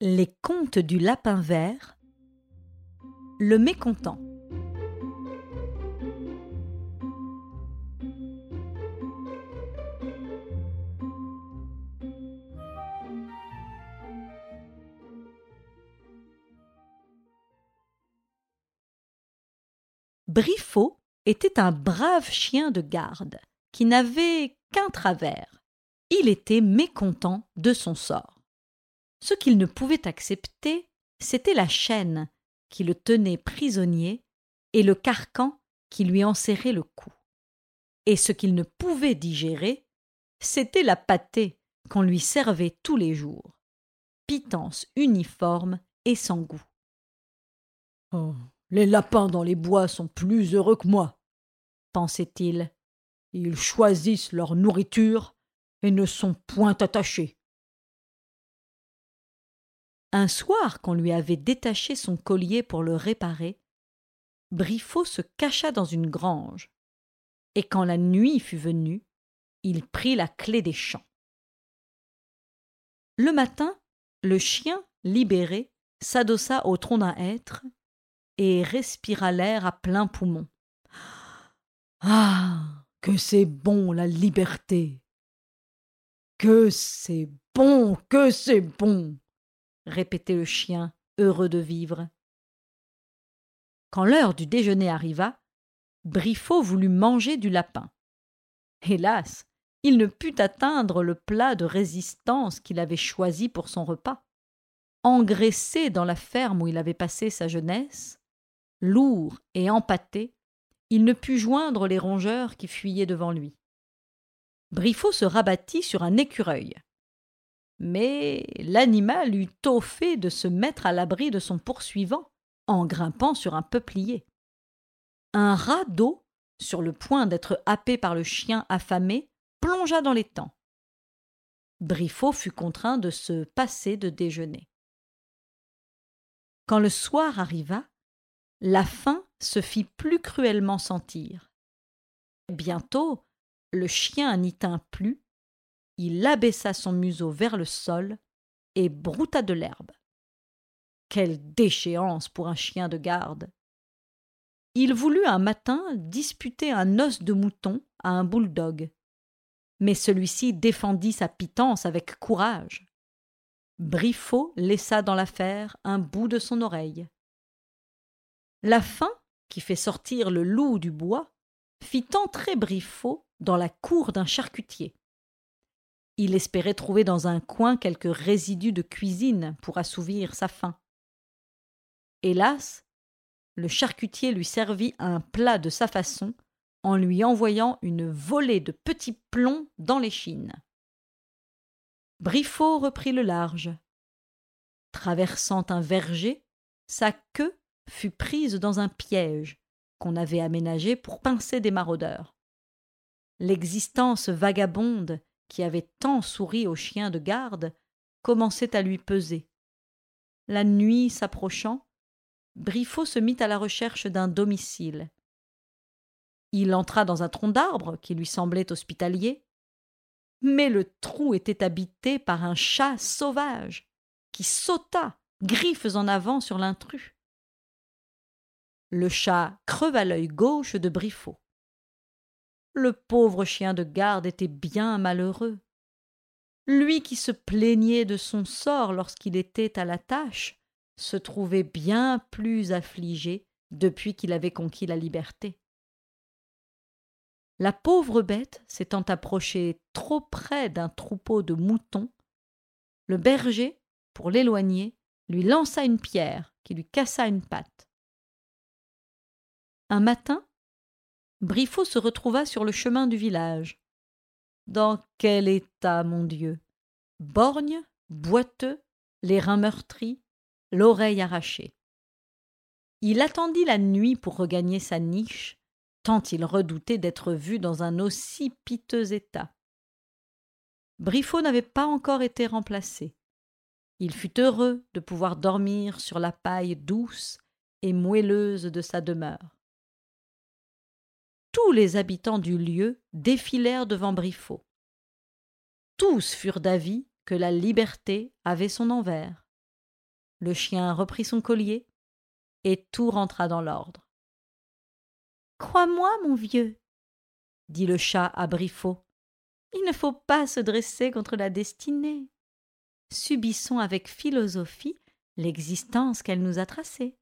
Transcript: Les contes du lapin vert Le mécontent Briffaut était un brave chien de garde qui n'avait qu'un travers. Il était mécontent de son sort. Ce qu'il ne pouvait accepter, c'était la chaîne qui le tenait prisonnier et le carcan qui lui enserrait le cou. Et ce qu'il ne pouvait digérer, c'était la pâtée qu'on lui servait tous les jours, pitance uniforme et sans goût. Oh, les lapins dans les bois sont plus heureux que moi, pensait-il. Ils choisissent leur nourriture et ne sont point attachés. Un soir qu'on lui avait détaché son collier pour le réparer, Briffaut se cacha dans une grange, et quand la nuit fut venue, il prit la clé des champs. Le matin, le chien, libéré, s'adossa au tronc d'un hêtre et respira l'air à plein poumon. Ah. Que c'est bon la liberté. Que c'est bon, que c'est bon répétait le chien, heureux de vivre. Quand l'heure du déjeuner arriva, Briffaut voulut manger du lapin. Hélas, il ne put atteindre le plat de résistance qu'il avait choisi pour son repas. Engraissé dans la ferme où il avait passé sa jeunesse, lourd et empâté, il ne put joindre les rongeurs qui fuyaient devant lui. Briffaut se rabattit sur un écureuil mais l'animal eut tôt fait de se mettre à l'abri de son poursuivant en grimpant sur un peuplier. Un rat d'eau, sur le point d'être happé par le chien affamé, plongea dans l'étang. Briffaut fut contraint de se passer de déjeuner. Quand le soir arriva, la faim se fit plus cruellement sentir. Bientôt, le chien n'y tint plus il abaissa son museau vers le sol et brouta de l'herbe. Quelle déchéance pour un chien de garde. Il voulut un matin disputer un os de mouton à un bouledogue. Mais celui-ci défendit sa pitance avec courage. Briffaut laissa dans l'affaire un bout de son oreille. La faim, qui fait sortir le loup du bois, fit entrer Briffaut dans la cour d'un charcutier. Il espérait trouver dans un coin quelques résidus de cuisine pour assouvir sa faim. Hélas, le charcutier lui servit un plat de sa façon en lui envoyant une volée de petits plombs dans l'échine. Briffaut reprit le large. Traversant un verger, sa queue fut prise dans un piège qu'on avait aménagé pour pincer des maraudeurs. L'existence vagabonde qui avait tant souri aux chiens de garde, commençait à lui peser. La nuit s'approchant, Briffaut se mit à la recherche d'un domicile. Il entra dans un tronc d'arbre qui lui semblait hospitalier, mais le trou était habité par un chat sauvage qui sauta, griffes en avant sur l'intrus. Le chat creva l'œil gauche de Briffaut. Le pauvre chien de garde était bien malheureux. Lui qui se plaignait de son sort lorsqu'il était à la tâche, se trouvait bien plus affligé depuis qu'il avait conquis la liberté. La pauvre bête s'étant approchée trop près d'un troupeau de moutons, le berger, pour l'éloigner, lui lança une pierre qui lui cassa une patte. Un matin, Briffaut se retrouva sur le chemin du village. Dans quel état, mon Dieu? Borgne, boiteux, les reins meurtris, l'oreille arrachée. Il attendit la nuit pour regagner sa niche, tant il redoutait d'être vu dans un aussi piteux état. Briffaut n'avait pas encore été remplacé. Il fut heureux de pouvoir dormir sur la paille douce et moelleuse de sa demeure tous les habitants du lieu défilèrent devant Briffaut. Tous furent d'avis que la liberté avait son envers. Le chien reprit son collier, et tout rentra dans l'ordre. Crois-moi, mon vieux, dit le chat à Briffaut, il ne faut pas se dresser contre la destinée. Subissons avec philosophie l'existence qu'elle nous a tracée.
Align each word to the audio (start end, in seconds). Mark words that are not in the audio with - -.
Les 0.00 0.32
contes 0.42 0.78
du 0.78 1.00
lapin 1.00 1.40
vert 1.40 1.98
Le 3.40 3.58
mécontent 3.58 4.16
Briffaut 20.28 21.00
était 21.26 21.58
un 21.58 21.72
brave 21.72 22.30
chien 22.30 22.70
de 22.70 22.80
garde 22.80 23.40
qui 23.72 23.84
n'avait 23.84 24.56
qu'un 24.72 24.90
travers. 24.90 25.60
Il 26.10 26.28
était 26.28 26.60
mécontent 26.60 27.48
de 27.56 27.72
son 27.72 27.96
sort. 27.96 28.37
Ce 29.20 29.34
qu'il 29.34 29.58
ne 29.58 29.66
pouvait 29.66 30.06
accepter, 30.06 30.88
c'était 31.20 31.54
la 31.54 31.68
chaîne 31.68 32.28
qui 32.70 32.84
le 32.84 32.94
tenait 32.94 33.38
prisonnier 33.38 34.24
et 34.72 34.82
le 34.82 34.94
carcan 34.94 35.60
qui 35.90 36.04
lui 36.04 36.22
enserrait 36.22 36.72
le 36.72 36.82
cou. 36.82 37.10
Et 38.06 38.16
ce 38.16 38.32
qu'il 38.32 38.54
ne 38.54 38.62
pouvait 38.62 39.14
digérer, 39.14 39.86
c'était 40.40 40.82
la 40.82 40.96
pâtée 40.96 41.58
qu'on 41.88 42.02
lui 42.02 42.20
servait 42.20 42.76
tous 42.82 42.96
les 42.96 43.14
jours, 43.14 43.58
pitance 44.26 44.86
uniforme 44.96 45.80
et 46.04 46.14
sans 46.14 46.38
goût. 46.38 46.62
Oh, 48.12 48.34
les 48.70 48.86
lapins 48.86 49.26
dans 49.26 49.42
les 49.42 49.54
bois 49.54 49.88
sont 49.88 50.08
plus 50.08 50.54
heureux 50.54 50.76
que 50.76 50.88
moi, 50.88 51.18
pensait-il. 51.92 52.72
Ils 53.32 53.56
choisissent 53.56 54.32
leur 54.32 54.54
nourriture 54.54 55.36
et 55.82 55.90
ne 55.90 56.06
sont 56.06 56.34
point 56.46 56.76
attachés. 56.80 57.37
Un 60.12 60.28
soir 60.28 60.80
qu'on 60.80 60.94
lui 60.94 61.12
avait 61.12 61.36
détaché 61.36 61.94
son 61.94 62.16
collier 62.16 62.62
pour 62.62 62.82
le 62.82 62.96
réparer, 62.96 63.58
Briffaut 64.50 65.04
se 65.04 65.20
cacha 65.36 65.72
dans 65.72 65.84
une 65.84 66.08
grange, 66.08 66.70
et 67.54 67.62
quand 67.62 67.84
la 67.84 67.98
nuit 67.98 68.40
fut 68.40 68.56
venue, 68.56 69.02
il 69.62 69.86
prit 69.86 70.14
la 70.14 70.28
clé 70.28 70.62
des 70.62 70.72
champs. 70.72 71.04
Le 73.18 73.32
matin, 73.32 73.78
le 74.22 74.38
chien, 74.38 74.82
libéré, 75.04 75.70
s'adossa 76.00 76.64
au 76.66 76.76
tronc 76.76 76.98
d'un 76.98 77.14
hêtre 77.16 77.64
et 78.38 78.62
respira 78.62 79.32
l'air 79.32 79.66
à 79.66 79.72
plein 79.72 80.06
poumon. 80.06 80.46
Ah. 82.00 82.78
Que 83.00 83.16
c'est 83.16 83.44
bon 83.44 83.92
la 83.92 84.06
liberté. 84.06 85.00
Que 86.36 86.68
c'est 86.68 87.28
bon, 87.54 87.96
que 88.08 88.30
c'est 88.30 88.60
bon 88.60 89.16
répétait 89.88 90.34
le 90.36 90.44
chien, 90.44 90.92
heureux 91.18 91.48
de 91.48 91.58
vivre. 91.58 92.08
Quand 93.90 94.04
l'heure 94.04 94.34
du 94.34 94.46
déjeuner 94.46 94.88
arriva, 94.88 95.40
Briffaut 96.04 96.62
voulut 96.62 96.88
manger 96.88 97.36
du 97.36 97.50
lapin. 97.50 97.90
Hélas, 98.82 99.46
il 99.82 99.96
ne 99.96 100.06
put 100.06 100.40
atteindre 100.40 101.02
le 101.02 101.14
plat 101.14 101.54
de 101.54 101.64
résistance 101.64 102.60
qu'il 102.60 102.78
avait 102.78 102.96
choisi 102.96 103.48
pour 103.48 103.68
son 103.68 103.84
repas. 103.84 104.24
Engraissé 105.02 105.90
dans 105.90 106.04
la 106.04 106.16
ferme 106.16 106.62
où 106.62 106.66
il 106.66 106.76
avait 106.78 106.94
passé 106.94 107.30
sa 107.30 107.48
jeunesse, 107.48 108.20
lourd 108.80 109.40
et 109.54 109.70
empâté, 109.70 110.34
il 110.90 111.04
ne 111.04 111.12
put 111.12 111.38
joindre 111.38 111.86
les 111.86 111.98
rongeurs 111.98 112.56
qui 112.56 112.66
fuyaient 112.66 113.06
devant 113.06 113.32
lui. 113.32 113.54
Briffaut 114.70 115.12
se 115.12 115.24
rabattit 115.24 115.82
sur 115.82 116.02
un 116.02 116.16
écureuil 116.16 116.74
mais 117.78 118.44
l'animal 118.58 119.34
eut 119.34 119.48
tôt 119.62 119.80
fait 119.80 120.16
de 120.16 120.28
se 120.28 120.48
mettre 120.48 120.86
à 120.86 120.92
l'abri 120.92 121.30
de 121.30 121.38
son 121.38 121.58
poursuivant 121.58 122.30
en 122.66 122.86
grimpant 122.86 123.34
sur 123.34 123.54
un 123.54 123.62
peuplier. 123.62 124.26
Un 125.32 125.54
rat 125.54 125.84
d'eau, 125.86 126.24
sur 126.60 126.82
le 126.82 126.92
point 126.92 127.26
d'être 127.26 127.62
happé 127.66 127.98
par 127.98 128.14
le 128.14 128.24
chien 128.24 128.66
affamé, 128.68 129.30
plongea 129.60 130.02
dans 130.02 130.12
l'étang. 130.12 130.52
Briffaut 131.80 132.32
fut 132.32 132.50
contraint 132.50 132.98
de 132.98 133.10
se 133.10 133.44
passer 133.44 133.96
de 133.96 134.10
déjeuner. 134.10 134.68
Quand 136.66 136.80
le 136.80 136.90
soir 136.90 137.38
arriva, 137.38 137.84
la 138.60 138.84
faim 138.84 139.24
se 139.40 139.60
fit 139.60 139.84
plus 139.84 140.20
cruellement 140.20 140.78
sentir. 140.78 141.52
Bientôt, 142.52 143.24
le 143.72 143.86
chien 143.86 144.36
n'y 144.36 144.54
tint 144.54 144.80
plus 144.90 145.22
il 145.98 146.24
abaissa 146.24 146.72
son 146.72 146.92
museau 146.92 147.30
vers 147.30 147.56
le 147.56 147.64
sol 147.64 148.18
et 148.76 148.88
brouta 148.88 149.42
de 149.42 149.52
l'herbe. 149.52 149.90
Quelle 151.08 151.54
déchéance 151.54 152.28
pour 152.28 152.48
un 152.48 152.54
chien 152.54 152.88
de 152.88 152.96
garde. 152.96 153.50
Il 154.74 154.94
voulut 154.94 155.24
un 155.24 155.40
matin 155.40 155.82
disputer 155.96 156.70
un 156.70 157.00
os 157.00 157.22
de 157.22 157.32
mouton 157.32 157.82
à 158.04 158.10
un 158.10 158.24
bouledogue. 158.24 158.90
Mais 159.80 159.94
celui-ci 159.94 160.52
défendit 160.52 161.12
sa 161.12 161.28
pitance 161.28 161.84
avec 161.84 162.18
courage. 162.20 162.86
Briffaut 163.78 164.52
laissa 164.56 165.02
dans 165.02 165.14
l'affaire 165.14 165.76
un 165.84 165.98
bout 165.98 166.28
de 166.28 166.38
son 166.38 166.62
oreille. 166.62 167.08
La 168.62 168.82
faim, 168.82 169.10
qui 169.48 169.60
fait 169.60 169.76
sortir 169.76 170.30
le 170.30 170.42
loup 170.42 170.78
du 170.78 170.90
bois, 170.90 171.32
fit 171.82 172.06
entrer 172.14 172.56
Briffaut 172.56 173.24
dans 173.40 173.56
la 173.56 173.68
cour 173.68 174.12
d'un 174.12 174.26
charcutier. 174.26 174.94
Il 176.18 176.34
espérait 176.34 176.74
trouver 176.74 177.04
dans 177.04 177.28
un 177.28 177.38
coin 177.38 177.76
quelques 177.76 178.12
résidus 178.12 178.72
de 178.72 178.82
cuisine 178.82 179.56
pour 179.62 179.78
assouvir 179.78 180.34
sa 180.34 180.48
faim. 180.48 180.76
Hélas, 182.22 182.84
le 183.54 183.68
charcutier 183.68 184.32
lui 184.32 184.44
servit 184.44 184.94
un 184.98 185.20
plat 185.20 185.58
de 185.58 185.70
sa 185.70 185.86
façon 185.86 186.34
en 186.82 186.96
lui 186.96 187.22
envoyant 187.22 187.78
une 187.82 188.10
volée 188.10 188.58
de 188.58 188.72
petits 188.72 189.18
plombs 189.30 189.68
dans 189.78 190.00
l'échine. 190.00 190.52
Briffaut 192.18 192.80
reprit 192.80 193.12
le 193.12 193.22
large. 193.22 193.70
Traversant 194.90 195.66
un 195.68 195.80
verger, 195.80 196.44
sa 196.88 197.12
queue 197.32 197.56
fut 197.88 198.10
prise 198.10 198.56
dans 198.56 198.80
un 198.80 198.88
piège 198.88 199.60
qu'on 199.98 200.16
avait 200.16 200.40
aménagé 200.40 200.96
pour 200.96 201.20
pincer 201.20 201.60
des 201.60 201.70
maraudeurs. 201.70 202.34
L'existence 203.38 204.28
vagabonde 204.28 205.20
qui 205.48 205.62
avait 205.62 205.88
tant 205.98 206.22
souri 206.22 206.66
aux 206.66 206.74
chiens 206.74 207.10
de 207.10 207.18
garde, 207.18 207.74
commençait 208.22 208.76
à 208.76 208.82
lui 208.82 208.98
peser. 208.98 209.48
La 210.46 210.64
nuit 210.64 211.10
s'approchant, 211.10 211.86
Briffaut 212.56 213.04
se 213.04 213.18
mit 213.18 213.36
à 213.40 213.46
la 213.46 213.58
recherche 213.58 214.06
d'un 214.06 214.28
domicile. 214.28 215.10
Il 216.52 216.74
entra 216.74 217.04
dans 217.04 217.22
un 217.22 217.28
tronc 217.28 217.48
d'arbre 217.48 217.96
qui 217.96 218.14
lui 218.14 218.26
semblait 218.26 218.72
hospitalier, 218.72 219.44
mais 220.40 220.68
le 220.68 220.92
trou 221.00 221.34
était 221.34 221.62
habité 221.62 222.18
par 222.18 222.44
un 222.44 222.54
chat 222.54 222.96
sauvage 222.98 223.88
qui 224.32 224.44
sauta, 224.44 225.18
griffes 225.42 225.94
en 225.94 226.08
avant 226.08 226.40
sur 226.40 226.58
l'intrus. 226.58 227.14
Le 228.90 229.08
chat 229.08 229.58
creva 229.66 230.04
l'œil 230.04 230.28
gauche 230.28 230.76
de 230.76 230.88
Briffaut. 230.88 231.38
Le 232.78 232.92
pauvre 232.92 233.44
chien 233.44 233.74
de 233.74 233.82
garde 233.82 234.24
était 234.24 234.46
bien 234.46 234.98
malheureux. 234.98 235.58
Lui 236.68 237.02
qui 237.02 237.16
se 237.16 237.32
plaignait 237.32 238.04
de 238.04 238.16
son 238.16 238.44
sort 238.44 238.92
lorsqu'il 238.92 239.34
était 239.34 239.80
à 239.80 239.84
la 239.84 239.98
tâche, 239.98 240.62
se 240.96 241.16
trouvait 241.16 241.64
bien 241.64 242.20
plus 242.30 242.70
affligé 242.70 243.48
depuis 243.72 244.14
qu'il 244.14 244.32
avait 244.32 244.52
conquis 244.52 244.86
la 244.86 244.94
liberté. 244.94 245.58
La 247.58 247.72
pauvre 247.72 248.22
bête 248.22 248.62
s'étant 248.68 249.02
approchée 249.02 249.80
trop 249.92 250.20
près 250.20 250.70
d'un 250.70 250.88
troupeau 250.88 251.42
de 251.42 251.54
moutons, 251.54 252.12
le 253.08 253.16
berger, 253.16 253.80
pour 254.14 254.30
l'éloigner, 254.30 254.94
lui 255.28 255.42
lança 255.42 255.84
une 255.84 255.98
pierre 255.98 256.54
qui 256.62 256.74
lui 256.74 256.84
cassa 256.84 257.26
une 257.26 257.42
patte. 257.42 257.88
Un 259.90 259.98
matin, 259.98 260.46
Briffaut 261.40 261.84
se 261.84 261.98
retrouva 261.98 262.44
sur 262.46 262.64
le 262.64 262.72
chemin 262.72 263.06
du 263.06 263.16
village. 263.16 263.80
Dans 264.66 265.04
quel 265.18 265.46
état, 265.46 266.02
mon 266.02 266.24
Dieu? 266.24 266.58
Borgne, 267.20 267.80
boiteux, 268.10 268.82
les 269.22 269.38
reins 269.38 269.56
meurtris, 269.56 270.20
l'oreille 270.72 271.22
arrachée. 271.22 271.74
Il 273.02 273.20
attendit 273.20 273.64
la 273.64 273.78
nuit 273.78 274.16
pour 274.16 274.36
regagner 274.36 274.80
sa 274.80 274.98
niche, 274.98 275.60
tant 276.02 276.22
il 276.32 276.44
redoutait 276.44 276.98
d'être 276.98 277.32
vu 277.32 277.60
dans 277.60 277.84
un 277.84 278.00
aussi 278.00 278.52
piteux 278.64 279.12
état. 279.12 279.54
Briffaut 280.98 281.40
n'avait 281.40 281.62
pas 281.62 281.86
encore 281.86 282.22
été 282.22 282.48
remplacé. 282.48 283.14
Il 284.00 284.12
fut 284.12 284.40
heureux 284.40 284.84
de 284.94 285.00
pouvoir 285.00 285.36
dormir 285.36 286.00
sur 286.00 286.18
la 286.18 286.32
paille 286.32 286.74
douce 286.74 287.38
et 287.82 287.92
moelleuse 287.92 288.64
de 288.64 288.80
sa 288.80 289.00
demeure 289.00 289.57
tous 291.52 291.72
les 291.72 291.96
habitants 291.96 292.38
du 292.38 292.58
lieu 292.58 293.00
défilèrent 293.12 293.86
devant 293.86 294.12
Briffaut. 294.12 294.64
Tous 295.96 296.34
furent 296.34 296.60
d'avis 296.60 297.06
que 297.24 297.34
la 297.34 297.50
liberté 297.50 298.32
avait 298.44 298.68
son 298.68 298.90
envers. 298.90 299.46
Le 300.40 300.54
chien 300.54 300.92
reprit 300.92 301.24
son 301.24 301.40
collier, 301.40 301.86
et 302.64 302.86
tout 302.92 303.10
rentra 303.10 303.48
dans 303.48 303.60
l'ordre. 303.60 304.06
Crois-moi, 305.58 306.10
mon 306.24 306.34
vieux, 306.34 306.78
dit 307.68 307.86
le 307.86 307.96
chat 307.96 308.26
à 308.26 308.46
Briffaut, 308.46 309.04
il 309.74 309.84
ne 309.86 309.92
faut 309.92 310.12
pas 310.12 310.46
se 310.46 310.60
dresser 310.60 311.10
contre 311.10 311.36
la 311.36 311.50
destinée. 311.50 312.28
Subissons 313.12 313.78
avec 313.78 314.08
philosophie 314.08 314.96
l'existence 315.36 316.22
qu'elle 316.22 316.42
nous 316.42 316.58
a 316.58 316.66
tracée. 316.66 317.16